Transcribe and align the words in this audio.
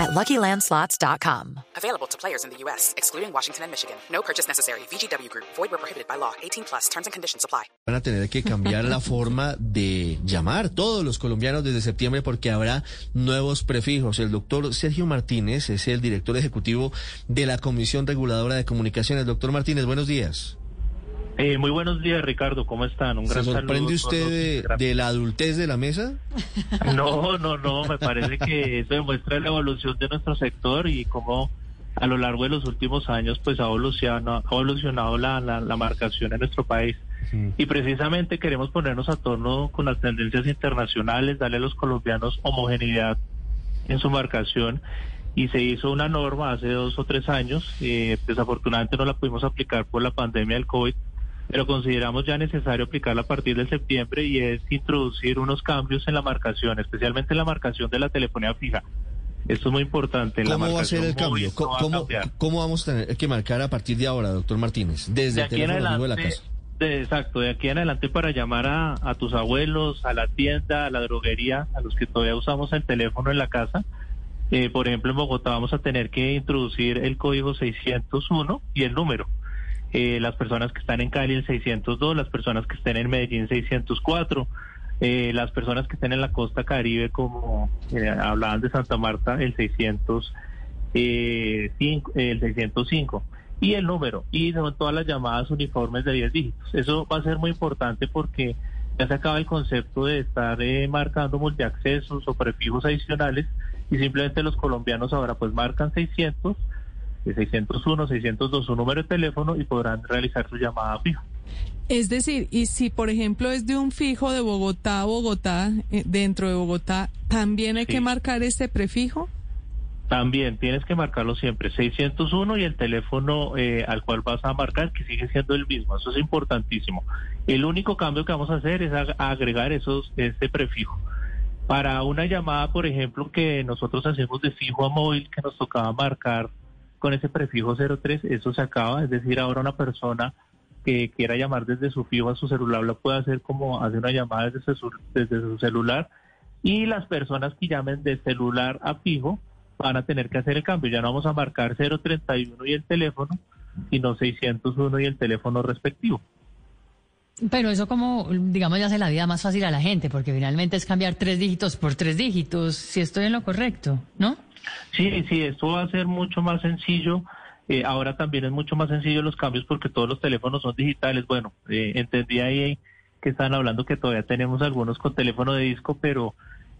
at 0.00 0.10
LuckyLandSlots.com. 0.10 1.60
Available 1.76 2.06
to 2.08 2.16
players 2.18 2.44
in 2.44 2.50
the 2.50 2.56
U.S., 2.64 2.94
excluding 2.96 3.32
Washington 3.32 3.64
and 3.64 3.70
Michigan. 3.70 3.96
No 4.10 4.22
purchase 4.22 4.48
necessary. 4.48 4.80
VGW 4.90 5.28
Group. 5.28 5.46
Void 5.56 5.70
where 5.70 5.78
prohibited 5.78 6.08
by 6.08 6.16
law. 6.16 6.32
18 6.42 6.64
plus. 6.64 6.88
Terms 6.88 7.06
and 7.06 7.12
conditions 7.12 7.44
apply. 7.44 7.64
Van 7.86 7.96
a 7.96 8.00
tener 8.00 8.28
que 8.28 8.42
cambiar 8.42 8.84
la 8.84 9.00
forma 9.00 9.56
de 9.58 10.18
llamar 10.24 10.70
todos 10.70 11.04
los 11.04 11.18
colombianos 11.18 11.64
desde 11.64 11.80
septiembre 11.80 12.22
porque 12.22 12.50
habrá 12.50 12.84
nuevos 13.14 13.62
prefijos. 13.64 14.18
El 14.18 14.30
doctor 14.30 14.72
Sergio 14.74 15.06
Martínez 15.06 15.70
es 15.70 15.88
el 15.88 16.00
director 16.00 16.36
ejecutivo 16.36 16.92
de 17.28 17.46
la 17.46 17.58
Comisión 17.58 18.06
Reguladora 18.06 18.54
de 18.54 18.64
Comunicaciones. 18.64 19.26
Doctor 19.26 19.52
Martínez, 19.52 19.84
buenos 19.84 20.06
días. 20.06 20.59
Eh, 21.42 21.58
muy 21.58 21.70
buenos 21.70 22.02
días, 22.02 22.22
Ricardo. 22.22 22.66
¿Cómo 22.66 22.84
están? 22.84 23.18
Un 23.18 23.26
gran 23.26 23.44
¿Se 23.44 23.52
sorprende 23.52 23.94
usted 23.94 24.28
de, 24.28 24.64
de 24.78 24.94
la 24.94 25.06
adultez 25.08 25.56
de 25.56 25.66
la 25.66 25.76
mesa? 25.76 26.14
No, 26.94 27.38
no, 27.38 27.56
no. 27.56 27.84
Me 27.84 27.98
parece 27.98 28.38
que 28.38 28.80
eso 28.80 28.94
demuestra 28.94 29.40
la 29.40 29.48
evolución 29.48 29.96
de 29.98 30.08
nuestro 30.08 30.34
sector 30.34 30.88
y 30.88 31.04
cómo 31.04 31.50
a 31.96 32.06
lo 32.06 32.16
largo 32.18 32.44
de 32.44 32.50
los 32.50 32.64
últimos 32.66 33.08
años 33.08 33.40
pues 33.42 33.58
ha 33.60 33.64
evolucionado, 33.64 34.42
ha 34.46 34.54
evolucionado 34.54 35.18
la, 35.18 35.40
la, 35.40 35.60
la 35.60 35.76
marcación 35.76 36.32
en 36.32 36.40
nuestro 36.40 36.64
país. 36.64 36.96
Y 37.58 37.66
precisamente 37.66 38.38
queremos 38.38 38.70
ponernos 38.70 39.08
a 39.08 39.14
tono 39.16 39.68
con 39.68 39.84
las 39.84 40.00
tendencias 40.00 40.46
internacionales, 40.46 41.38
darle 41.38 41.58
a 41.58 41.60
los 41.60 41.74
colombianos 41.76 42.40
homogeneidad 42.42 43.18
en 43.88 43.98
su 44.00 44.10
marcación. 44.10 44.80
Y 45.36 45.46
se 45.48 45.62
hizo 45.62 45.92
una 45.92 46.08
norma 46.08 46.50
hace 46.50 46.68
dos 46.68 46.98
o 46.98 47.04
tres 47.04 47.28
años. 47.28 47.64
eh, 47.80 48.18
desafortunadamente 48.26 48.96
no 48.96 49.04
la 49.04 49.14
pudimos 49.14 49.44
aplicar 49.44 49.84
por 49.84 50.02
la 50.02 50.10
pandemia 50.10 50.56
del 50.56 50.66
COVID, 50.66 50.94
pero 51.50 51.66
consideramos 51.66 52.24
ya 52.26 52.38
necesario 52.38 52.84
aplicarla 52.84 53.22
a 53.22 53.26
partir 53.26 53.56
de 53.56 53.68
septiembre 53.68 54.24
y 54.24 54.38
es 54.38 54.62
introducir 54.70 55.38
unos 55.38 55.62
cambios 55.62 56.06
en 56.06 56.14
la 56.14 56.22
marcación, 56.22 56.78
especialmente 56.78 57.34
en 57.34 57.38
la 57.38 57.44
marcación 57.44 57.90
de 57.90 57.98
la 57.98 58.08
telefonía 58.08 58.54
fija. 58.54 58.82
Esto 59.48 59.68
es 59.68 59.72
muy 59.72 59.82
importante. 59.82 60.44
la 60.44 60.52
¿Cómo 60.52 60.72
va 60.72 60.80
a 60.82 60.84
ser 60.84 61.02
el 61.04 61.16
cambio? 61.16 61.50
¿Cómo, 61.54 62.58
vamos 62.60 62.86
a 62.88 62.92
tener 62.92 63.16
que 63.16 63.26
marcar 63.26 63.60
a 63.62 63.68
partir 63.68 63.96
de 63.96 64.06
ahora, 64.06 64.30
doctor 64.30 64.58
Martínez? 64.58 65.06
Desde 65.12 65.36
de 65.36 65.42
el 65.42 65.48
teléfono 65.48 65.74
fijo 65.78 65.84
de 66.02 66.08
la 66.08 66.14
adelante, 66.14 66.22
casa. 66.22 66.42
de- 66.78 67.00
exacto, 67.02 67.40
de 67.40 67.50
aquí 67.50 67.68
en 67.68 67.78
adelante 67.78 68.08
para 68.08 68.30
llamar 68.30 68.66
a, 68.66 68.94
a 69.02 69.14
tus 69.14 69.32
abuelos, 69.34 70.04
a 70.04 70.12
la 70.12 70.28
tienda, 70.28 70.86
a 70.86 70.90
la 70.90 71.00
droguería, 71.00 71.66
a 71.74 71.80
los 71.80 71.94
que 71.96 72.06
todavía 72.06 72.36
usamos 72.36 72.72
el 72.72 72.84
teléfono 72.84 73.30
en 73.30 73.38
la 73.38 73.48
casa. 73.48 73.84
Eh, 74.52 74.68
por 74.70 74.86
ejemplo, 74.88 75.10
en 75.10 75.16
Bogotá 75.16 75.50
vamos 75.50 75.72
a 75.72 75.78
tener 75.78 76.10
que 76.10 76.34
introducir 76.34 76.98
el 76.98 77.16
código 77.16 77.54
601 77.54 78.62
y 78.74 78.82
el 78.84 78.94
número. 78.94 79.26
Eh, 79.92 80.18
las 80.20 80.36
personas 80.36 80.72
que 80.72 80.80
están 80.80 81.00
en 81.00 81.10
Cali 81.10 81.34
el 81.34 81.46
602, 81.46 82.16
las 82.16 82.28
personas 82.28 82.66
que 82.66 82.76
estén 82.76 82.96
en 82.96 83.10
Medellín 83.10 83.48
604, 83.48 84.46
eh, 85.00 85.32
las 85.34 85.50
personas 85.50 85.88
que 85.88 85.96
estén 85.96 86.12
en 86.12 86.20
la 86.20 86.30
costa 86.32 86.64
caribe 86.64 87.10
como 87.10 87.70
eh, 87.90 88.08
hablaban 88.08 88.60
de 88.60 88.70
Santa 88.70 88.96
Marta 88.96 89.34
el 89.42 89.54
600 89.56 90.32
eh, 90.94 91.72
cinco- 91.78 92.12
el 92.14 92.40
605 92.40 93.24
y 93.60 93.74
el 93.74 93.86
número 93.86 94.24
y 94.30 94.52
son 94.52 94.76
todas 94.76 94.94
las 94.94 95.06
llamadas 95.06 95.50
uniformes 95.50 96.04
de 96.04 96.12
10 96.12 96.32
dígitos. 96.32 96.74
Eso 96.74 97.06
va 97.10 97.18
a 97.18 97.22
ser 97.22 97.38
muy 97.38 97.50
importante 97.50 98.08
porque 98.08 98.56
ya 98.98 99.06
se 99.08 99.14
acaba 99.14 99.38
el 99.38 99.46
concepto 99.46 100.04
de 100.06 100.20
estar 100.20 100.60
eh, 100.62 100.86
marcando 100.88 101.38
multiaccesos 101.38 102.26
o 102.26 102.34
prefijos 102.34 102.84
adicionales 102.84 103.46
y 103.90 103.98
simplemente 103.98 104.42
los 104.42 104.56
colombianos 104.56 105.12
ahora 105.12 105.34
pues 105.34 105.52
marcan 105.52 105.92
600, 105.92 106.56
eh, 107.26 107.34
601, 107.34 108.06
602 108.08 108.66
su 108.66 108.76
número 108.76 109.02
de 109.02 109.08
teléfono 109.08 109.56
y 109.56 109.64
podrán 109.64 110.02
realizar 110.08 110.48
su 110.48 110.56
llamada 110.56 110.98
fija. 111.00 111.22
Es 111.88 112.08
decir, 112.08 112.46
y 112.52 112.66
si 112.66 112.88
por 112.90 113.10
ejemplo 113.10 113.50
es 113.50 113.66
de 113.66 113.76
un 113.76 113.90
fijo 113.90 114.30
de 114.30 114.40
Bogotá 114.40 115.00
a 115.00 115.04
Bogotá, 115.04 115.72
eh, 115.90 116.02
dentro 116.06 116.48
de 116.48 116.54
Bogotá, 116.54 117.10
¿también 117.28 117.76
hay 117.76 117.84
Sí. 117.86 117.92
que 117.92 118.00
marcar 118.00 118.42
este 118.44 118.68
prefijo? 118.68 119.28
También 120.08 120.56
tienes 120.58 120.84
que 120.84 120.96
marcarlo 120.96 121.36
siempre, 121.36 121.70
601 121.70 122.56
y 122.56 122.64
el 122.64 122.74
teléfono 122.74 123.56
eh, 123.56 123.84
al 123.86 124.02
cual 124.02 124.22
vas 124.22 124.40
a 124.44 124.52
marcar, 124.54 124.92
que 124.92 125.04
sigue 125.04 125.28
siendo 125.28 125.54
el 125.54 125.66
mismo. 125.68 125.96
Eso 125.96 126.10
es 126.10 126.16
importantísimo. 126.18 127.04
El 127.46 127.64
único 127.64 127.96
cambio 127.96 128.24
que 128.24 128.32
vamos 128.32 128.50
a 128.50 128.56
hacer 128.56 128.82
es 128.82 128.90
ag- 128.92 129.14
agregar 129.18 129.70
esos 129.72 130.12
este 130.16 130.48
prefijo. 130.48 130.98
Para 131.68 132.02
una 132.02 132.26
llamada, 132.26 132.72
por 132.72 132.86
ejemplo, 132.86 133.30
que 133.30 133.62
nosotros 133.62 134.04
hacemos 134.04 134.40
de 134.42 134.50
fijo 134.50 134.84
a 134.84 134.88
móvil, 134.88 135.30
que 135.30 135.42
nos 135.42 135.56
tocaba 135.56 135.92
marcar 135.92 136.50
con 137.00 137.14
ese 137.14 137.28
prefijo 137.28 137.74
03, 137.74 138.24
eso 138.26 138.54
se 138.54 138.62
acaba. 138.62 139.02
Es 139.02 139.10
decir, 139.10 139.40
ahora 139.40 139.62
una 139.62 139.76
persona 139.76 140.34
que 140.84 141.10
quiera 141.10 141.36
llamar 141.36 141.66
desde 141.66 141.90
su 141.90 142.04
fijo 142.04 142.30
a 142.30 142.36
su 142.36 142.46
celular 142.46 142.82
lo 142.82 142.98
puede 142.98 143.18
hacer 143.18 143.42
como 143.42 143.82
hace 143.82 143.98
una 143.98 144.12
llamada 144.12 144.50
desde 144.50 144.74
su, 144.76 144.90
desde 145.12 145.40
su 145.40 145.58
celular. 145.58 146.08
Y 146.62 146.86
las 146.86 147.06
personas 147.06 147.54
que 147.54 147.68
llamen 147.68 148.02
de 148.02 148.18
celular 148.18 148.78
a 148.82 148.94
fijo, 148.96 149.40
van 149.78 149.96
a 149.96 150.04
tener 150.04 150.28
que 150.28 150.38
hacer 150.38 150.58
el 150.58 150.62
cambio. 150.62 150.90
Ya 150.90 151.00
no 151.00 151.08
vamos 151.08 151.24
a 151.24 151.32
marcar 151.32 151.74
031 151.74 152.66
y 152.66 152.72
el 152.74 152.84
teléfono, 152.84 153.30
sino 153.90 154.14
601 154.14 155.00
y 155.00 155.06
el 155.06 155.16
teléfono 155.16 155.62
respectivo. 155.62 156.20
Pero 157.48 157.70
eso 157.70 157.86
como, 157.86 158.28
digamos, 158.30 158.78
ya 158.78 158.86
hace 158.86 158.98
la 158.98 159.08
vida 159.08 159.26
más 159.26 159.42
fácil 159.42 159.64
a 159.64 159.70
la 159.70 159.80
gente, 159.80 160.10
porque 160.10 160.32
finalmente 160.32 160.76
es 160.76 160.84
cambiar 160.84 161.14
tres 161.14 161.38
dígitos 161.38 161.76
por 161.76 161.94
tres 161.94 162.16
dígitos, 162.16 162.76
si 162.76 163.00
estoy 163.00 163.26
en 163.26 163.32
lo 163.32 163.42
correcto, 163.42 163.98
¿no? 164.18 164.36
Sí, 164.92 165.24
sí, 165.28 165.42
esto 165.42 165.68
va 165.68 165.82
a 165.82 165.88
ser 165.88 166.06
mucho 166.06 166.42
más 166.42 166.60
sencillo. 166.60 167.22
Eh, 167.68 167.84
ahora 167.84 168.16
también 168.16 168.44
es 168.44 168.50
mucho 168.50 168.76
más 168.76 168.88
sencillo 168.88 169.22
los 169.22 169.36
cambios 169.36 169.64
porque 169.64 169.88
todos 169.88 170.08
los 170.08 170.20
teléfonos 170.20 170.62
son 170.62 170.74
digitales. 170.74 171.26
Bueno, 171.26 171.52
eh, 171.68 171.92
entendí 171.94 172.40
ahí 172.40 172.78
que 173.22 173.30
están 173.30 173.54
hablando 173.54 173.86
que 173.86 173.96
todavía 173.96 174.24
tenemos 174.24 174.60
algunos 174.62 174.98
con 174.98 175.14
teléfono 175.14 175.52
de 175.52 175.64
disco, 175.64 175.96
pero 176.00 176.34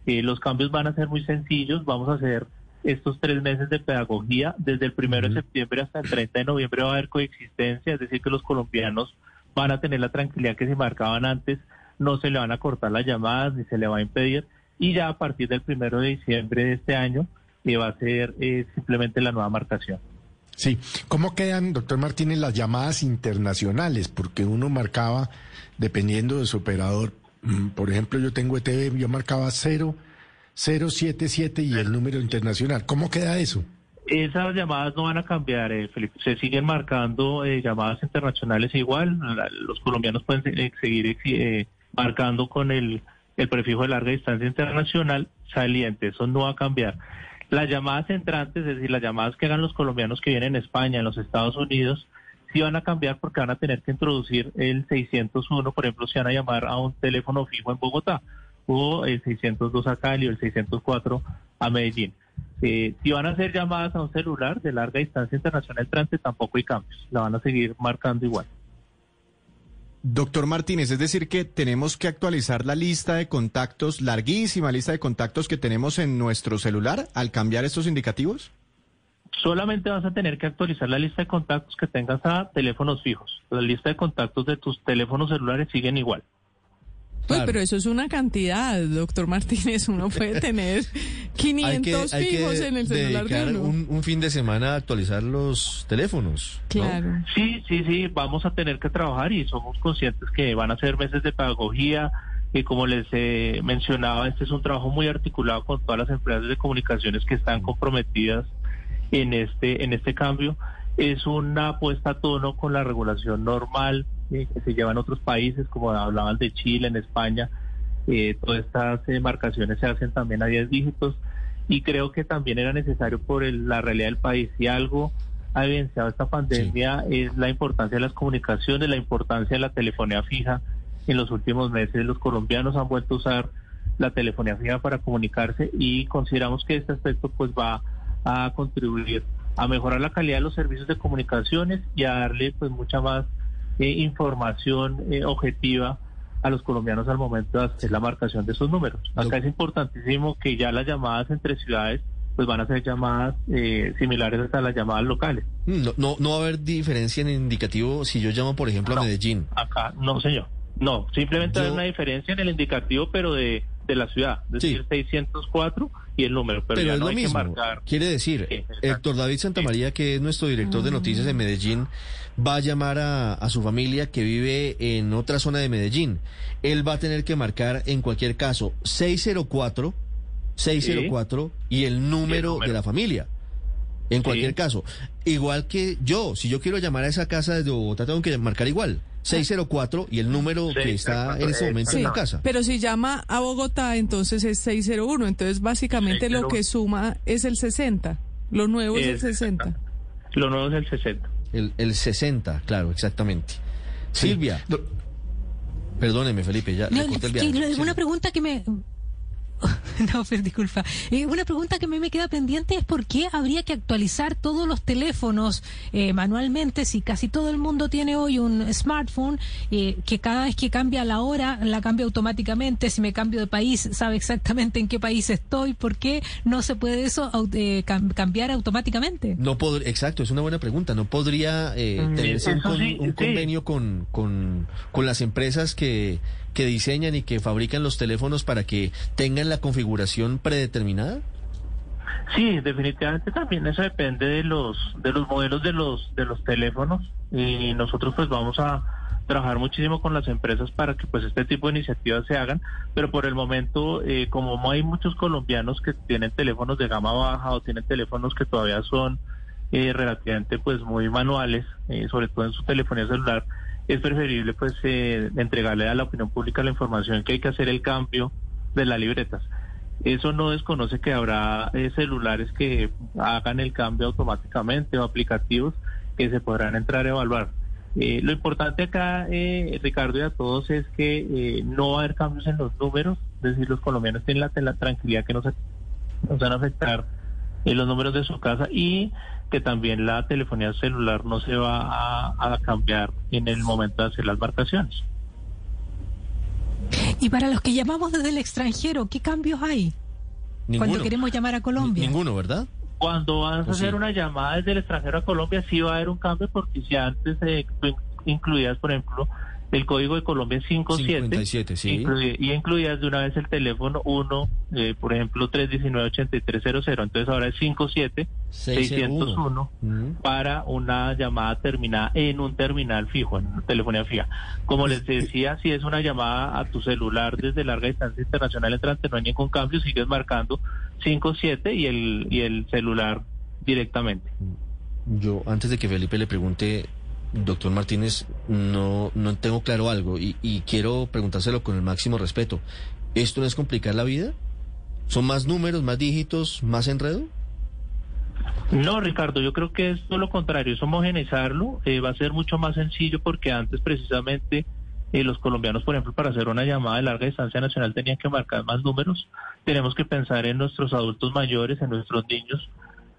eh, 0.06 0.22
los 0.22 0.40
cambios 0.40 0.70
van 0.70 0.88
a 0.88 0.94
ser 0.94 1.08
muy 1.08 1.24
sencillos. 1.24 1.84
Vamos 1.84 2.08
a 2.08 2.14
hacer 2.14 2.46
estos 2.82 3.20
tres 3.20 3.42
meses 3.42 3.70
de 3.70 3.78
pedagogía. 3.78 4.54
Desde 4.58 4.86
el 4.86 4.92
primero 4.92 5.28
de 5.28 5.34
septiembre 5.34 5.82
hasta 5.82 6.00
el 6.00 6.10
30 6.10 6.38
de 6.40 6.44
noviembre 6.44 6.82
va 6.82 6.90
a 6.90 6.92
haber 6.94 7.08
coexistencia, 7.08 7.94
es 7.94 8.00
decir, 8.00 8.20
que 8.20 8.30
los 8.30 8.42
colombianos 8.42 9.14
van 9.54 9.70
a 9.72 9.80
tener 9.80 10.00
la 10.00 10.10
tranquilidad 10.10 10.56
que 10.56 10.66
se 10.66 10.76
marcaban 10.76 11.24
antes, 11.24 11.58
no 11.98 12.18
se 12.18 12.30
le 12.30 12.38
van 12.38 12.52
a 12.52 12.58
cortar 12.58 12.92
las 12.92 13.06
llamadas 13.06 13.54
ni 13.54 13.64
se 13.64 13.78
le 13.78 13.86
va 13.86 13.98
a 13.98 14.02
impedir. 14.02 14.46
Y 14.78 14.94
ya 14.94 15.08
a 15.08 15.18
partir 15.18 15.48
del 15.48 15.60
primero 15.60 16.00
de 16.00 16.08
diciembre 16.08 16.64
de 16.64 16.72
este 16.74 16.96
año 16.96 17.26
eh, 17.64 17.76
va 17.76 17.88
a 17.88 17.98
ser 17.98 18.34
eh, 18.40 18.66
simplemente 18.74 19.20
la 19.20 19.32
nueva 19.32 19.50
marcación. 19.50 20.00
Sí. 20.56 20.78
¿Cómo 21.08 21.34
quedan, 21.34 21.72
doctor 21.72 21.98
Martínez, 21.98 22.38
las 22.38 22.54
llamadas 22.54 23.02
internacionales? 23.02 24.08
Porque 24.08 24.44
uno 24.44 24.68
marcaba, 24.68 25.30
dependiendo 25.78 26.38
de 26.38 26.46
su 26.46 26.58
operador, 26.58 27.12
mm, 27.42 27.68
por 27.68 27.90
ejemplo, 27.90 28.18
yo 28.18 28.32
tengo 28.32 28.56
ETV, 28.56 28.98
yo 28.98 29.08
marcaba 29.08 29.50
0, 29.50 29.94
077 30.54 31.62
y 31.62 31.74
el 31.74 31.92
número 31.92 32.20
internacional. 32.20 32.84
¿Cómo 32.84 33.10
queda 33.10 33.38
eso? 33.38 33.64
Esas 34.06 34.54
llamadas 34.54 34.94
no 34.96 35.04
van 35.04 35.18
a 35.18 35.24
cambiar, 35.24 35.72
eh, 35.72 35.88
Felipe. 35.88 36.18
Se 36.24 36.36
siguen 36.36 36.64
marcando 36.64 37.44
eh, 37.44 37.62
llamadas 37.62 38.02
internacionales 38.02 38.74
igual. 38.74 39.18
Los 39.66 39.78
colombianos 39.80 40.24
pueden 40.24 40.58
eh, 40.58 40.72
seguir 40.80 41.16
eh, 41.24 41.66
marcando 41.96 42.48
con 42.48 42.72
el, 42.72 43.02
el 43.36 43.48
prefijo 43.48 43.82
de 43.82 43.88
larga 43.88 44.10
distancia 44.10 44.46
internacional 44.46 45.28
saliente. 45.54 46.08
Eso 46.08 46.26
no 46.26 46.40
va 46.40 46.50
a 46.50 46.56
cambiar. 46.56 46.98
Las 47.50 47.68
llamadas 47.68 48.08
entrantes, 48.10 48.64
es 48.64 48.76
decir, 48.76 48.90
las 48.90 49.02
llamadas 49.02 49.36
que 49.36 49.46
hagan 49.46 49.60
los 49.60 49.74
colombianos 49.74 50.20
que 50.20 50.30
vienen 50.30 50.54
en 50.54 50.62
España, 50.62 50.98
en 50.98 51.04
los 51.04 51.18
Estados 51.18 51.56
Unidos, 51.56 52.06
sí 52.52 52.60
van 52.60 52.76
a 52.76 52.82
cambiar 52.82 53.18
porque 53.18 53.40
van 53.40 53.50
a 53.50 53.56
tener 53.56 53.82
que 53.82 53.90
introducir 53.90 54.52
el 54.56 54.86
601, 54.88 55.72
por 55.72 55.84
ejemplo, 55.84 56.06
si 56.06 56.18
van 56.18 56.28
a 56.28 56.32
llamar 56.32 56.64
a 56.64 56.76
un 56.76 56.92
teléfono 56.94 57.46
fijo 57.46 57.72
en 57.72 57.78
Bogotá, 57.78 58.22
o 58.66 59.04
el 59.04 59.22
602 59.22 59.86
a 59.88 59.96
Cali 59.96 60.28
o 60.28 60.30
el 60.30 60.38
604 60.38 61.22
a 61.58 61.70
Medellín. 61.70 62.14
Eh, 62.62 62.94
si 63.02 63.10
van 63.10 63.26
a 63.26 63.30
hacer 63.30 63.52
llamadas 63.52 63.94
a 63.94 64.02
un 64.02 64.12
celular 64.12 64.60
de 64.60 64.72
larga 64.72 65.00
distancia 65.00 65.36
internacional 65.36 65.84
entrante, 65.84 66.18
tampoco 66.18 66.58
hay 66.58 66.64
cambios. 66.64 67.06
La 67.10 67.22
van 67.22 67.34
a 67.34 67.40
seguir 67.40 67.74
marcando 67.78 68.26
igual. 68.26 68.46
Doctor 70.02 70.46
Martínez, 70.46 70.90
es 70.90 70.98
decir 70.98 71.28
que 71.28 71.44
tenemos 71.44 71.98
que 71.98 72.08
actualizar 72.08 72.64
la 72.64 72.74
lista 72.74 73.16
de 73.16 73.28
contactos, 73.28 74.00
larguísima 74.00 74.72
lista 74.72 74.92
de 74.92 74.98
contactos 74.98 75.46
que 75.46 75.58
tenemos 75.58 75.98
en 75.98 76.18
nuestro 76.18 76.58
celular 76.58 77.08
al 77.14 77.30
cambiar 77.30 77.66
estos 77.66 77.86
indicativos. 77.86 78.50
Solamente 79.42 79.90
vas 79.90 80.04
a 80.04 80.12
tener 80.12 80.38
que 80.38 80.46
actualizar 80.46 80.88
la 80.88 80.98
lista 80.98 81.22
de 81.22 81.28
contactos 81.28 81.76
que 81.76 81.86
tengas 81.86 82.20
a 82.24 82.50
teléfonos 82.50 83.02
fijos. 83.02 83.42
La 83.50 83.60
lista 83.60 83.90
de 83.90 83.96
contactos 83.96 84.46
de 84.46 84.56
tus 84.56 84.82
teléfonos 84.84 85.28
celulares 85.28 85.68
siguen 85.70 85.98
igual. 85.98 86.22
Pues, 87.36 87.46
pero 87.46 87.60
eso 87.60 87.76
es 87.76 87.86
una 87.86 88.08
cantidad, 88.08 88.80
doctor 88.82 89.26
Martínez. 89.26 89.88
Uno 89.88 90.08
puede 90.08 90.40
tener 90.40 90.84
500 91.36 92.12
hay 92.12 92.24
que, 92.26 92.36
fijos 92.36 92.60
en 92.60 92.76
el 92.76 92.86
celular 92.86 93.26
de 93.26 93.46
uno. 93.46 93.62
un, 93.62 93.86
un 93.88 94.02
fin 94.02 94.20
de 94.20 94.30
semana 94.30 94.74
a 94.74 94.76
actualizar 94.76 95.22
los 95.22 95.86
teléfonos. 95.88 96.60
¿no? 96.62 96.68
Claro. 96.68 97.24
Sí, 97.34 97.62
sí, 97.68 97.84
sí, 97.84 98.08
vamos 98.08 98.44
a 98.44 98.50
tener 98.50 98.78
que 98.78 98.90
trabajar 98.90 99.32
y 99.32 99.46
somos 99.48 99.78
conscientes 99.78 100.28
que 100.34 100.54
van 100.54 100.70
a 100.70 100.76
ser 100.76 100.96
meses 100.96 101.22
de 101.22 101.32
pedagogía 101.32 102.10
y 102.52 102.64
como 102.64 102.86
les 102.86 103.06
eh, 103.12 103.60
mencionaba, 103.62 104.26
este 104.26 104.44
es 104.44 104.50
un 104.50 104.62
trabajo 104.62 104.90
muy 104.90 105.06
articulado 105.06 105.64
con 105.64 105.80
todas 105.84 106.00
las 106.00 106.10
empresas 106.10 106.48
de 106.48 106.56
comunicaciones 106.56 107.24
que 107.24 107.34
están 107.34 107.62
comprometidas 107.62 108.46
en 109.12 109.34
este 109.34 109.84
en 109.84 109.92
este 109.92 110.14
cambio. 110.14 110.56
Es 110.96 111.26
una 111.26 111.78
puesta 111.78 112.10
a 112.10 112.20
tono 112.20 112.56
con 112.56 112.72
la 112.72 112.82
regulación 112.82 113.44
normal 113.44 114.06
eh, 114.30 114.46
que 114.52 114.60
se 114.60 114.74
lleva 114.74 114.92
en 114.92 114.98
otros 114.98 115.20
países, 115.20 115.68
como 115.68 115.90
hablaban 115.90 116.38
de 116.38 116.52
Chile, 116.52 116.88
en 116.88 116.96
España. 116.96 117.50
Eh, 118.06 118.36
todas 118.42 118.60
estas 118.60 119.06
eh, 119.08 119.20
marcaciones 119.20 119.78
se 119.78 119.86
hacen 119.86 120.12
también 120.12 120.42
a 120.42 120.46
10 120.46 120.70
dígitos 120.70 121.16
y 121.68 121.82
creo 121.82 122.10
que 122.12 122.24
también 122.24 122.58
era 122.58 122.72
necesario 122.72 123.18
por 123.20 123.44
el- 123.44 123.68
la 123.68 123.80
realidad 123.80 124.06
del 124.08 124.16
país. 124.16 124.50
Si 124.58 124.66
algo 124.66 125.12
ha 125.54 125.66
evidenciado 125.66 126.08
esta 126.08 126.26
pandemia 126.26 127.04
es 127.10 127.36
la 127.36 127.48
importancia 127.48 127.96
de 127.96 128.00
las 128.02 128.12
comunicaciones, 128.12 128.88
la 128.88 128.96
importancia 128.96 129.56
de 129.56 129.60
la 129.60 129.70
telefonía 129.70 130.22
fija. 130.22 130.62
En 131.06 131.16
los 131.16 131.30
últimos 131.30 131.70
meses 131.70 132.04
los 132.04 132.18
colombianos 132.18 132.76
han 132.76 132.88
vuelto 132.88 133.14
a 133.14 133.18
usar 133.18 133.50
la 133.98 134.10
telefonía 134.12 134.56
fija 134.56 134.78
para 134.78 134.98
comunicarse 134.98 135.70
y 135.72 136.06
consideramos 136.06 136.64
que 136.64 136.76
este 136.76 136.92
aspecto 136.92 137.28
pues 137.30 137.50
va 137.52 137.82
a 138.24 138.52
contribuir 138.54 139.22
a 139.56 139.66
mejorar 139.68 140.00
la 140.00 140.10
calidad 140.10 140.38
de 140.38 140.42
los 140.42 140.54
servicios 140.54 140.88
de 140.88 140.96
comunicaciones 140.96 141.80
y 141.94 142.04
a 142.04 142.12
darle 142.14 142.54
pues 142.58 142.70
mucha 142.70 143.00
más 143.00 143.26
eh, 143.80 143.88
información 143.90 144.98
eh, 145.10 145.24
objetiva 145.24 145.98
a 146.42 146.50
los 146.50 146.62
colombianos 146.62 147.06
al 147.08 147.18
momento 147.18 147.58
de 147.58 147.64
hacer 147.66 147.90
la 147.90 148.00
marcación 148.00 148.46
de 148.46 148.52
esos 148.52 148.70
números. 148.70 149.00
Acá 149.16 149.38
es 149.38 149.44
importantísimo 149.44 150.38
que 150.38 150.56
ya 150.56 150.72
las 150.72 150.86
llamadas 150.86 151.30
entre 151.30 151.56
ciudades 151.56 152.00
pues 152.36 152.46
van 152.48 152.60
a 152.60 152.66
ser 152.66 152.82
llamadas 152.82 153.34
eh, 153.52 153.92
similares 153.98 154.54
a 154.54 154.60
las 154.62 154.74
llamadas 154.74 155.04
locales. 155.04 155.44
Mm, 155.66 155.82
No, 155.82 155.92
no, 155.98 156.16
no 156.18 156.30
va 156.30 156.36
a 156.36 156.38
haber 156.40 156.60
diferencia 156.62 157.20
en 157.20 157.28
el 157.28 157.34
indicativo 157.34 158.04
si 158.06 158.20
yo 158.20 158.30
llamo, 158.30 158.54
por 158.56 158.68
ejemplo, 158.70 158.96
a. 158.96 159.02
Medellín. 159.02 159.46
Acá, 159.54 159.92
no, 160.00 160.20
señor. 160.20 160.46
No, 160.78 161.06
simplemente 161.12 161.58
Yo- 161.58 161.66
hay 161.66 161.70
una 161.72 161.82
diferencia 161.82 162.32
en 162.32 162.40
el 162.40 162.48
indicativo, 162.48 163.10
pero 163.10 163.34
de, 163.34 163.64
de 163.86 163.96
la 163.96 164.06
ciudad. 164.08 164.44
Es 164.54 164.62
Sí. 164.62 164.68
decir, 164.72 164.86
604 164.88 165.90
y 166.20 166.24
el 166.24 166.32
número. 166.32 166.64
Pero, 166.66 166.76
Pero, 166.76 166.86
ya 166.88 166.94
es 166.94 166.98
no 167.00 167.04
lo 167.06 167.10
hay 167.10 167.16
mismo. 167.16 167.38
que 167.38 167.44
marcar. 167.48 167.82
Quiere 167.84 168.06
decir, 168.06 168.46
Sí. 168.48 168.64
Héctor 168.82 169.16
David 169.16 169.38
Santamaría, 169.38 169.92
que 169.92 170.14
es 170.16 170.20
nuestro 170.20 170.48
director 170.48 170.82
de 170.82 170.90
noticias 170.90 171.26
en 171.26 171.36
Medellín, 171.36 171.86
va 172.38 172.56
a 172.56 172.60
llamar 172.60 172.98
a, 172.98 173.34
a 173.34 173.50
su 173.50 173.62
familia 173.62 174.10
que 174.10 174.22
vive 174.22 174.76
en 174.78 175.12
otra 175.12 175.38
zona 175.38 175.58
de 175.58 175.68
Medellín. 175.68 176.20
Él 176.62 176.86
va 176.86 176.94
a 176.94 176.98
tener 176.98 177.24
que 177.24 177.36
marcar 177.36 177.82
en 177.86 178.02
cualquier 178.02 178.36
caso 178.36 178.72
604, 178.84 179.94
604 180.56 181.50
y 181.68 181.84
el 181.84 182.10
número, 182.10 182.50
número. 182.54 182.66
de 182.68 182.72
la 182.72 182.82
familia. 182.82 183.26
En 184.10 184.22
cualquier 184.22 184.50
Sí. 184.50 184.54
caso. 184.54 184.84
Igual 185.24 185.66
que 185.68 185.96
yo, 186.02 186.34
si 186.34 186.48
yo 186.48 186.60
quiero 186.60 186.78
llamar 186.78 187.04
a 187.04 187.08
esa 187.08 187.26
casa 187.26 187.54
desde 187.54 187.70
Bogotá, 187.70 188.06
tengo 188.06 188.20
que 188.22 188.36
marcar 188.38 188.66
igual. 188.68 189.00
604 189.22 190.06
y 190.10 190.18
el 190.20 190.30
número 190.32 190.68
que 190.74 190.92
está 190.94 191.38
en 191.38 191.50
ese 191.50 191.66
momento 191.66 191.90
en 191.92 191.96
Sí, 191.98 192.02
la 192.02 192.12
casa. 192.12 192.40
pero 192.42 192.62
si 192.62 192.78
llama 192.78 193.24
a 193.28 193.40
Bogotá, 193.40 193.96
entonces 193.96 194.44
es 194.44 194.58
601. 194.60 195.26
Entonces, 195.26 195.60
básicamente 195.60 196.28
lo 196.30 196.40
601. 196.40 196.48
que 196.48 196.64
suma 196.64 197.16
es 197.26 197.44
el 197.44 197.56
60. 197.56 198.18
Lo 198.50 198.66
nuevo 198.66 198.96
es 198.98 199.06
el 199.06 199.14
Es 199.16 199.20
60. 199.20 199.76
Lo 200.32 200.48
nuevo 200.50 200.68
es 200.68 200.74
el 200.74 200.88
60. 200.90 201.28
El, 201.52 201.72
el 201.78 201.94
60, 201.94 202.62
claro, 202.64 202.90
exactamente. 202.90 203.54
Silvia, 204.12 204.64
Do- 204.68 204.84
perdóneme 205.98 206.42
Felipe, 206.44 206.74
ya 206.74 206.88
No, 206.90 207.02
le 207.02 207.08
corté 207.08 207.26
el 207.26 207.32
viaje. 207.32 207.52
lo- 207.52 207.74
Sí. 207.74 207.80
una 207.80 207.94
pregunta 207.94 208.30
que 208.30 208.40
me... 208.40 208.64
No, 210.14 210.24
pero 210.24 210.42
disculpa. 210.42 210.82
Eh, 211.10 211.26
una 211.26 211.44
pregunta 211.44 211.78
que 211.78 211.84
a 211.84 211.88
mí 211.88 212.00
me 212.00 212.10
queda 212.10 212.26
pendiente 212.28 212.74
es 212.74 212.84
por 212.84 213.04
qué 213.04 213.28
habría 213.32 213.62
que 213.62 213.74
actualizar 213.74 214.34
todos 214.34 214.66
los 214.66 214.80
teléfonos 214.80 215.62
eh, 215.92 216.14
manualmente 216.14 216.86
si 216.86 217.02
casi 217.02 217.28
todo 217.28 217.50
el 217.50 217.58
mundo 217.58 217.90
tiene 217.90 218.16
hoy 218.16 218.38
un 218.38 218.72
smartphone 218.72 219.38
eh, 219.70 219.98
que 220.06 220.18
cada 220.18 220.44
vez 220.44 220.56
que 220.56 220.70
cambia 220.70 221.04
la 221.04 221.20
hora 221.20 221.58
la 221.62 221.82
cambia 221.82 222.04
automáticamente. 222.06 222.88
Si 222.88 223.02
me 223.02 223.12
cambio 223.12 223.40
de 223.40 223.46
país 223.46 223.90
sabe 223.92 224.16
exactamente 224.16 224.80
en 224.80 224.88
qué 224.88 224.98
país 224.98 225.28
estoy. 225.28 225.74
¿Por 225.74 225.96
qué 225.96 226.22
no 226.44 226.62
se 226.62 226.76
puede 226.76 227.04
eso 227.04 227.30
eh, 227.52 227.82
cam- 227.86 228.14
cambiar 228.14 228.50
automáticamente? 228.50 229.36
No 229.38 229.58
pod- 229.58 229.82
exacto, 229.84 230.22
es 230.22 230.30
una 230.30 230.40
buena 230.40 230.58
pregunta. 230.58 230.94
¿No 230.94 231.04
podría 231.04 231.74
eh, 231.76 232.00
Mm, 232.00 232.14
tenerse 232.16 232.52
un, 232.52 232.58
eso 232.58 232.68
con- 232.68 232.78
sí, 232.78 232.96
un 232.98 233.08
sí. 233.08 233.14
convenio 233.14 233.64
con, 233.64 234.06
con, 234.10 234.66
con 234.92 235.04
las 235.04 235.20
empresas 235.20 235.74
que, 235.74 236.18
que 236.54 236.66
diseñan 236.66 237.14
y 237.14 237.22
que 237.22 237.40
fabrican 237.40 237.82
los 237.82 237.98
teléfonos 237.98 238.44
para 238.44 238.64
que 238.64 238.92
tengan 239.14 239.48
la 239.48 239.58
configuración 239.58 240.38
predeterminada? 240.38 241.20
Sí, 242.34 242.60
definitivamente 242.60 243.32
también 243.32 243.66
eso 243.66 243.82
depende 243.82 244.26
de 244.26 244.44
los 244.44 244.76
de 245.02 245.12
los 245.12 245.26
modelos 245.28 245.62
de 245.62 245.72
los 245.72 246.14
de 246.14 246.24
los 246.24 246.42
teléfonos 246.44 247.02
y 247.32 247.74
nosotros 247.74 248.14
pues 248.14 248.28
vamos 248.28 248.58
a 248.58 248.84
trabajar 249.26 249.58
muchísimo 249.58 250.00
con 250.00 250.14
las 250.14 250.26
empresas 250.28 250.70
para 250.70 250.96
que 250.96 251.06
pues 251.06 251.24
este 251.24 251.44
tipo 251.44 251.68
de 251.68 251.78
iniciativas 251.78 252.26
se 252.26 252.36
hagan, 252.36 252.60
pero 252.94 253.10
por 253.10 253.26
el 253.26 253.34
momento 253.34 254.02
eh, 254.02 254.28
como 254.28 254.70
hay 254.70 254.82
muchos 254.82 255.14
colombianos 255.14 255.80
que 255.80 255.92
tienen 255.92 256.30
teléfonos 256.32 256.78
de 256.78 256.88
gama 256.88 257.12
baja 257.12 257.50
o 257.50 257.60
tienen 257.60 257.84
teléfonos 257.84 258.34
que 258.34 258.44
todavía 258.44 258.82
son 258.82 259.18
eh, 259.72 259.92
relativamente 259.92 260.58
pues 260.58 260.80
muy 260.80 261.08
manuales, 261.08 261.64
eh, 261.88 262.08
sobre 262.10 262.26
todo 262.28 262.44
en 262.44 262.52
su 262.52 262.64
telefonía 262.64 263.06
celular, 263.06 263.44
es 263.92 264.00
preferible 264.00 264.54
pues 264.54 264.74
eh, 264.82 265.30
entregarle 265.36 265.88
a 265.88 265.94
la 265.94 266.04
opinión 266.04 266.30
pública 266.30 266.62
la 266.62 266.70
información 266.70 267.24
que 267.24 267.32
hay 267.32 267.40
que 267.40 267.48
hacer 267.48 267.68
el 267.68 267.82
cambio 267.82 268.32
de 268.74 268.84
las 268.84 268.98
libretas. 268.98 269.42
Eso 270.04 270.32
no 270.32 270.50
desconoce 270.50 271.00
que 271.00 271.12
habrá 271.12 271.70
eh, 271.74 271.90
celulares 271.94 272.50
que 272.52 272.90
hagan 273.18 273.60
el 273.60 273.72
cambio 273.72 274.08
automáticamente 274.08 274.98
o 274.98 275.04
aplicativos 275.04 275.74
que 276.16 276.30
se 276.30 276.40
podrán 276.40 276.76
entrar 276.76 277.06
a 277.06 277.10
evaluar. 277.10 277.50
Eh, 277.96 278.20
lo 278.22 278.30
importante 278.32 278.84
acá, 278.84 279.26
eh, 279.30 279.80
Ricardo, 279.82 280.18
y 280.18 280.22
a 280.22 280.30
todos 280.30 280.70
es 280.70 280.86
que 280.96 281.18
eh, 281.58 281.62
no 281.64 281.92
va 281.92 281.96
a 281.96 282.04
haber 282.04 282.14
cambios 282.14 282.46
en 282.46 282.56
los 282.56 282.72
números, 282.78 283.18
es 283.36 283.42
decir, 283.42 283.68
los 283.68 283.80
colombianos 283.80 284.24
tienen 284.24 284.48
la, 284.54 284.74
tranquilidad 284.74 285.24
que 285.24 285.34
no 285.34 285.42
se 285.42 285.52
nos 286.28 286.38
van 286.38 286.52
a 286.52 286.56
afectar 286.56 287.04
eh, 287.64 287.74
los 287.74 287.88
números 287.88 288.14
de 288.14 288.22
su 288.22 288.38
casa 288.38 288.68
y 288.70 289.12
que 289.50 289.60
también 289.60 290.06
la 290.06 290.26
telefonía 290.26 290.72
celular 290.74 291.24
no 291.24 291.40
se 291.40 291.56
va 291.56 291.80
a, 291.82 292.54
a 292.54 292.58
cambiar 292.58 293.12
en 293.30 293.48
el 293.48 293.62
momento 293.62 294.02
de 294.02 294.08
hacer 294.08 294.24
las 294.24 294.38
marcaciones. 294.38 295.02
Y 297.20 297.28
para 297.30 297.48
los 297.48 297.60
que 297.60 297.74
llamamos 297.74 298.12
desde 298.12 298.30
el 298.30 298.38
extranjero, 298.38 299.06
¿qué 299.06 299.20
cambios 299.20 299.62
hay 299.62 299.92
cuando 300.78 301.02
queremos 301.02 301.30
llamar 301.30 301.54
a 301.54 301.60
Colombia? 301.60 302.06
Ninguno, 302.06 302.34
¿verdad? 302.34 302.66
Cuando 302.98 303.40
vas 303.40 303.66
a 303.66 303.70
hacer 303.70 303.90
sí. 303.90 303.96
una 303.96 304.10
llamada 304.10 304.56
desde 304.56 304.72
el 304.72 304.78
extranjero 304.78 305.18
a 305.18 305.24
Colombia, 305.24 305.64
sí 305.68 305.80
va 305.80 305.92
a 305.92 305.94
haber 305.96 306.08
un 306.08 306.18
cambio 306.18 306.48
porque 306.48 306.82
si 306.82 306.96
antes 306.96 307.36
eh, 307.42 307.66
incluías, 308.26 308.78
por 308.78 308.92
ejemplo, 308.92 309.28
el 309.72 309.86
código 309.86 310.16
de 310.16 310.22
Colombia 310.22 310.58
es 310.58 310.66
57, 310.66 311.44
57, 311.44 311.76
sí. 311.76 312.04
y 312.38 312.52
incluías 312.52 313.00
de 313.00 313.06
una 313.06 313.20
vez 313.20 313.36
el 313.36 313.48
teléfono 313.48 314.02
1, 314.04 314.48
eh, 314.76 314.94
por 314.98 315.12
ejemplo, 315.12 315.50
319-8300, 315.50 317.02
entonces 317.02 317.28
ahora 317.28 317.48
es 317.48 317.56
57 317.56 318.26
601 318.50 319.70
Mm. 319.80 320.22
para 320.22 320.64
una 320.64 321.16
llamada 321.16 321.56
terminada 321.60 322.10
en 322.14 322.40
un 322.40 322.54
terminal 322.56 323.08
fijo, 323.08 323.38
en 323.38 323.46
una 323.46 323.62
telefonía 323.62 324.04
fija. 324.04 324.28
Como 324.66 324.86
les 324.86 325.04
decía, 325.06 325.58
si 325.62 325.70
es 325.70 325.84
una 325.84 326.00
llamada 326.00 326.58
a 326.58 326.64
tu 326.70 326.80
celular 326.82 327.36
desde 327.36 327.64
larga 327.64 327.88
distancia 327.88 328.22
internacional 328.22 328.74
entrante, 328.74 329.08
no 329.08 329.16
hay 329.16 329.22
ningún 329.22 329.48
cambio, 329.48 329.80
sigues 329.80 330.06
marcando 330.06 330.60
57 331.02 331.74
y 331.74 331.86
el, 331.86 332.26
y 332.30 332.40
el 332.40 332.66
celular 332.70 333.22
directamente. 333.64 334.30
Yo, 335.06 335.42
antes 335.46 335.70
de 335.70 335.78
que 335.78 335.88
Felipe 335.88 336.18
le 336.18 336.26
pregunte, 336.26 336.86
doctor 337.32 337.70
Martínez, 337.70 338.26
no, 338.48 339.12
no 339.14 339.36
tengo 339.36 339.62
claro 339.62 339.90
algo 339.90 340.18
y, 340.18 340.62
quiero 340.66 341.08
preguntárselo 341.10 341.62
con 341.62 341.76
el 341.76 341.82
máximo 341.82 342.18
respeto. 342.18 342.60
¿Esto 343.14 343.40
no 343.40 343.46
es 343.46 343.54
complicar 343.54 343.94
la 343.94 344.04
vida? 344.04 344.32
¿Son 345.08 345.24
más 345.24 345.46
números, 345.46 345.82
más 345.82 345.98
dígitos, 345.98 346.62
más 346.62 346.86
enredo? 346.88 347.22
No, 348.70 349.00
Ricardo, 349.00 349.40
yo 349.40 349.52
creo 349.52 349.72
que 349.72 349.90
es 349.90 350.00
todo 350.06 350.18
lo 350.18 350.30
contrario, 350.30 350.74
es 350.74 350.82
homogeneizarlo, 350.82 351.80
eh, 351.84 352.00
va 352.00 352.10
a 352.10 352.14
ser 352.14 352.32
mucho 352.32 352.56
más 352.56 352.76
sencillo 352.76 353.18
porque 353.20 353.50
antes 353.50 353.80
precisamente 353.80 354.64
eh, 355.12 355.24
los 355.24 355.38
colombianos, 355.38 355.82
por 355.82 355.96
ejemplo, 355.96 356.12
para 356.12 356.30
hacer 356.30 356.48
una 356.48 356.64
llamada 356.64 356.96
de 356.96 357.02
larga 357.02 357.26
distancia 357.26 357.60
nacional 357.60 357.94
tenían 357.94 358.16
que 358.16 358.28
marcar 358.28 358.64
más 358.64 358.82
números, 358.82 359.28
tenemos 359.64 359.96
que 359.96 360.04
pensar 360.04 360.46
en 360.46 360.58
nuestros 360.58 360.92
adultos 360.92 361.34
mayores, 361.34 361.82
en 361.82 361.90
nuestros 361.90 362.24
niños, 362.28 362.70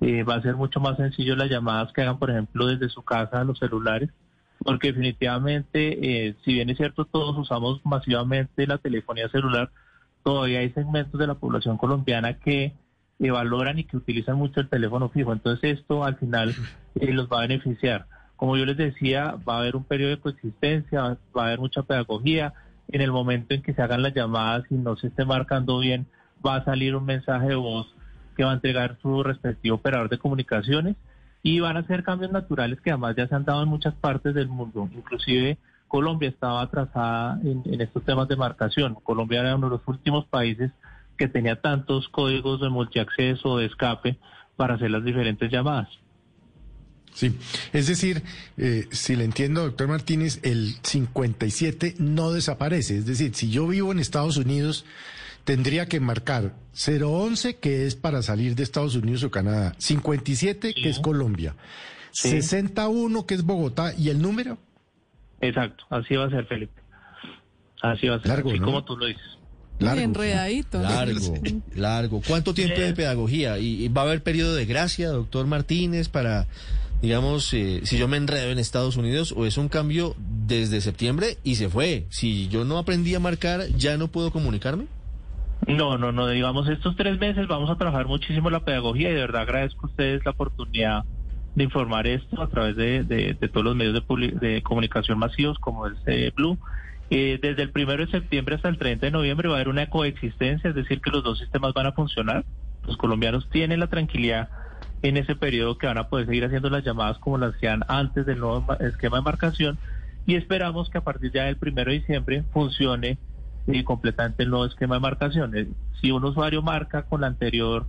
eh, 0.01 0.24
va 0.24 0.36
a 0.36 0.41
ser 0.41 0.55
mucho 0.55 0.79
más 0.79 0.98
sencillo 0.98 1.36
las 1.36 1.50
llamadas 1.50 1.93
que 1.93 2.01
hagan, 2.01 2.17
por 2.17 2.31
ejemplo, 2.31 2.65
desde 2.65 2.89
su 2.89 3.03
casa 3.03 3.39
a 3.39 3.43
los 3.43 3.60
celulares, 3.60 4.10
porque 4.63 4.88
definitivamente, 4.89 6.27
eh, 6.27 6.36
si 6.43 6.53
bien 6.53 6.70
es 6.70 6.77
cierto, 6.77 7.05
todos 7.05 7.38
usamos 7.38 7.81
masivamente 7.86 8.67
la 8.67 8.79
telefonía 8.79 9.29
celular, 9.29 9.72
todavía 10.24 10.60
hay 10.60 10.72
segmentos 10.72 11.20
de 11.20 11.27
la 11.27 11.36
población 11.36 11.77
colombiana 11.77 12.39
que 12.39 12.74
eh, 13.20 13.31
valoran 13.31 13.77
y 13.79 13.84
que 13.84 13.98
utilizan 13.98 14.38
mucho 14.38 14.60
el 14.60 14.70
teléfono 14.70 15.10
fijo. 15.10 15.34
Entonces 15.34 15.79
esto 15.79 16.03
al 16.03 16.17
final 16.17 16.55
eh, 16.96 17.13
los 17.13 17.27
va 17.27 17.39
a 17.39 17.48
beneficiar. 17.48 18.08
Como 18.36 18.58
yo 18.58 18.65
les 18.65 18.77
decía, 18.77 19.36
va 19.48 19.58
a 19.58 19.60
haber 19.60 19.75
un 19.75 19.84
periodo 19.84 20.10
de 20.10 20.20
coexistencia, 20.20 21.17
va 21.38 21.43
a 21.43 21.46
haber 21.46 21.60
mucha 21.60 21.84
pedagogía. 21.84 22.53
en 22.88 23.01
el 23.01 23.12
momento 23.12 23.53
en 23.53 23.62
que 23.62 23.74
se 23.74 23.81
hagan 23.81 24.01
las 24.01 24.13
llamadas 24.13 24.65
y 24.70 24.75
no 24.75 24.98
se 24.98 25.08
esté 25.08 25.24
marcando 25.24 25.79
bien, 25.79 26.08
va 26.46 26.55
a 26.55 26.65
salir 26.65 26.96
un 26.96 27.05
mensaje 27.05 27.50
de 27.50 27.55
voz 27.55 27.88
que 28.35 28.43
va 28.43 28.51
a 28.51 28.55
entregar 28.55 28.97
su 29.01 29.23
respectivo 29.23 29.75
operador 29.75 30.09
de 30.09 30.17
comunicaciones 30.17 30.95
y 31.43 31.59
van 31.59 31.77
a 31.77 31.88
ser 31.88 32.03
cambios 32.03 32.31
naturales 32.31 32.79
que 32.81 32.91
además 32.91 33.15
ya 33.15 33.27
se 33.27 33.35
han 33.35 33.45
dado 33.45 33.63
en 33.63 33.69
muchas 33.69 33.93
partes 33.95 34.33
del 34.33 34.47
mundo, 34.47 34.89
inclusive 34.93 35.57
Colombia 35.88 36.29
estaba 36.29 36.61
atrasada 36.61 37.39
en, 37.43 37.63
en 37.65 37.81
estos 37.81 38.05
temas 38.05 38.27
de 38.29 38.38
marcación. 38.38 38.95
Colombia 39.03 39.41
era 39.41 39.57
uno 39.57 39.67
de 39.67 39.75
los 39.75 39.88
últimos 39.88 40.25
países 40.25 40.71
que 41.17 41.27
tenía 41.27 41.59
tantos 41.59 42.07
códigos 42.07 42.61
de 42.61 42.69
multiacceso, 42.69 43.57
de 43.57 43.65
escape, 43.65 44.17
para 44.55 44.75
hacer 44.75 44.89
las 44.89 45.03
diferentes 45.03 45.51
llamadas. 45.51 45.89
Sí, 47.13 47.38
es 47.73 47.88
decir, 47.88 48.23
eh, 48.57 48.88
si 48.91 49.15
le 49.15 49.25
entiendo, 49.25 49.63
doctor 49.63 49.88
Martínez, 49.88 50.39
el 50.43 50.75
57 50.81 51.95
no 52.00 52.31
desaparece. 52.31 52.97
Es 52.97 53.05
decir, 53.05 53.35
si 53.35 53.50
yo 53.50 53.67
vivo 53.67 53.91
en 53.91 54.00
Estados 54.00 54.38
Unidos, 54.38 54.85
tendría 55.43 55.88
que 55.88 56.00
marcar 56.00 56.53
011, 56.74 57.57
que 57.57 57.86
es 57.86 57.95
para 57.95 58.21
salir 58.21 58.55
de 58.55 58.63
Estados 58.63 58.95
Unidos 58.95 59.24
o 59.24 59.31
Canadá, 59.31 59.75
57, 59.77 60.74
que 60.74 60.89
es 60.89 61.00
Colombia, 61.00 61.55
Sí. 62.12 62.29
61, 62.29 63.25
que 63.25 63.36
es 63.36 63.43
Bogotá, 63.43 63.93
y 63.98 64.10
el 64.10 64.21
número. 64.21 64.57
Exacto, 65.39 65.86
así 65.89 66.15
va 66.15 66.25
a 66.25 66.29
ser, 66.29 66.45
Felipe. 66.45 66.74
Así 67.81 68.07
va 68.07 68.15
a 68.15 68.19
ser, 68.19 68.27
Largo, 68.27 68.50
así 68.50 68.60
¿no? 68.60 68.65
como 68.65 68.83
tú 68.83 68.98
lo 68.98 69.05
dices. 69.05 69.24
Largo. 69.79 70.01
enredadito. 70.01 70.79
Largo, 70.81 71.33
largo. 71.75 72.21
¿Cuánto 72.27 72.53
tiempo 72.53 72.79
de 72.79 72.93
pedagogía? 72.93 73.57
¿Y 73.57 73.86
y 73.86 73.88
va 73.88 74.01
a 74.01 74.05
haber 74.05 74.21
periodo 74.21 74.53
de 74.55 74.65
gracia, 74.65 75.10
doctor 75.10 75.48
Martínez, 75.48 76.07
para, 76.07 76.48
digamos, 77.01 77.51
eh, 77.53 77.81
si 77.86 77.98
yo 77.98 78.07
me 78.07 78.17
enredo 78.17 78.51
en 78.51 78.60
Estados 78.60 78.98
Unidos 78.98 79.33
o 79.36 79.45
es 79.48 79.57
un 79.57 79.69
cambio 79.69 80.15
desde 80.19 80.81
septiembre 80.81 81.38
y 81.43 81.55
se 81.55 81.69
fue? 81.69 82.05
Si 82.10 82.48
yo 82.50 82.63
no 82.63 82.77
aprendí 82.77 83.15
a 83.15 83.19
marcar, 83.19 83.67
¿ya 83.75 83.98
no 83.98 84.10
puedo 84.10 84.31
comunicarme? 84.31 84.86
No, 85.77 85.97
no, 85.97 86.11
no, 86.11 86.27
digamos, 86.27 86.67
estos 86.69 86.95
tres 86.95 87.19
meses 87.19 87.47
vamos 87.47 87.69
a 87.69 87.77
trabajar 87.77 88.07
muchísimo 88.07 88.49
la 88.49 88.65
pedagogía 88.65 89.09
y 89.09 89.13
de 89.13 89.21
verdad 89.21 89.43
agradezco 89.43 89.87
a 89.87 89.89
ustedes 89.89 90.25
la 90.25 90.31
oportunidad 90.31 91.03
de 91.55 91.63
informar 91.63 92.07
esto 92.07 92.41
a 92.41 92.49
través 92.49 92.75
de, 92.75 93.37
todos 93.53 93.65
los 93.65 93.75
medios 93.75 93.93
de, 93.93 94.27
de 94.39 94.61
comunicación 94.63 95.19
masivos 95.19 95.59
como 95.59 95.87
el 95.87 95.95
eh, 96.07 96.31
Blue. 96.35 96.57
Eh, 97.09 97.39
desde 97.41 97.63
el 97.63 97.71
primero 97.71 98.05
de 98.05 98.11
septiembre 98.11 98.55
hasta 98.55 98.69
el 98.69 98.77
30 98.77 99.05
de 99.05 99.11
noviembre 99.11 99.49
va 99.49 99.55
a 99.55 99.57
haber 99.57 99.69
una 99.69 99.89
coexistencia, 99.89 100.69
es 100.69 100.75
decir, 100.75 101.01
que 101.01 101.11
los 101.11 101.23
dos 101.23 101.39
sistemas 101.39 101.73
van 101.73 101.87
a 101.87 101.91
funcionar. 101.93 102.45
Los 102.85 102.97
colombianos 102.97 103.49
tienen 103.49 103.79
la 103.79 103.87
tranquilidad 103.87 104.49
en 105.01 105.17
ese 105.17 105.35
periodo 105.35 105.77
que 105.77 105.87
van 105.87 105.97
a 105.97 106.09
poder 106.09 106.27
seguir 106.27 106.45
haciendo 106.45 106.69
las 106.69 106.83
llamadas 106.83 107.17
como 107.19 107.37
las 107.37 107.55
hacían 107.55 107.81
antes 107.87 108.25
del 108.25 108.39
nuevo 108.39 108.61
ma- 108.61 108.77
esquema 108.79 109.17
de 109.17 109.23
marcación 109.23 109.79
y 110.25 110.35
esperamos 110.35 110.89
que 110.89 110.99
a 110.99 111.03
partir 111.03 111.31
ya 111.33 111.45
del 111.45 111.57
primero 111.57 111.91
de 111.91 111.99
diciembre 111.99 112.43
funcione 112.53 113.17
eh, 113.67 113.83
completamente 113.83 114.43
el 114.43 114.49
nuevo 114.49 114.65
esquema 114.65 114.95
de 114.95 115.01
marcación. 115.01 115.75
Si 116.01 116.11
un 116.11 116.23
usuario 116.23 116.61
marca 116.61 117.03
con 117.03 117.21
la 117.21 117.27
anterior 117.27 117.85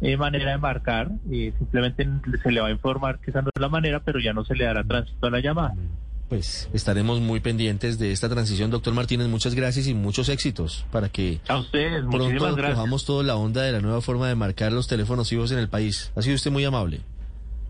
eh, 0.00 0.16
manera 0.16 0.50
de 0.50 0.58
marcar, 0.58 1.10
eh, 1.30 1.52
simplemente 1.58 2.06
se 2.42 2.52
le 2.52 2.60
va 2.60 2.68
a 2.68 2.70
informar 2.70 3.18
que 3.20 3.30
esa 3.30 3.42
no 3.42 3.48
es 3.54 3.60
la 3.60 3.68
manera, 3.68 4.00
pero 4.00 4.20
ya 4.20 4.32
no 4.32 4.44
se 4.44 4.54
le 4.54 4.64
dará 4.64 4.84
tránsito 4.84 5.26
a 5.26 5.30
la 5.30 5.40
llamada. 5.40 5.74
Pues 6.28 6.68
estaremos 6.72 7.20
muy 7.20 7.38
pendientes 7.38 7.98
de 7.98 8.10
esta 8.10 8.28
transición, 8.28 8.70
doctor 8.70 8.92
Martínez. 8.92 9.28
Muchas 9.28 9.54
gracias 9.54 9.86
y 9.86 9.94
muchos 9.94 10.28
éxitos 10.28 10.84
para 10.90 11.08
que 11.08 11.40
A 11.46 11.56
ustedes, 11.56 12.04
pronto 12.10 12.56
cojamos 12.56 13.04
toda 13.04 13.22
la 13.22 13.36
onda 13.36 13.62
de 13.62 13.72
la 13.72 13.80
nueva 13.80 14.00
forma 14.00 14.28
de 14.28 14.34
marcar 14.34 14.72
los 14.72 14.88
teléfonos 14.88 15.30
fijos 15.30 15.52
en 15.52 15.58
el 15.58 15.68
país. 15.68 16.12
Ha 16.16 16.22
sido 16.22 16.34
usted 16.34 16.50
muy 16.50 16.64
amable. 16.64 17.00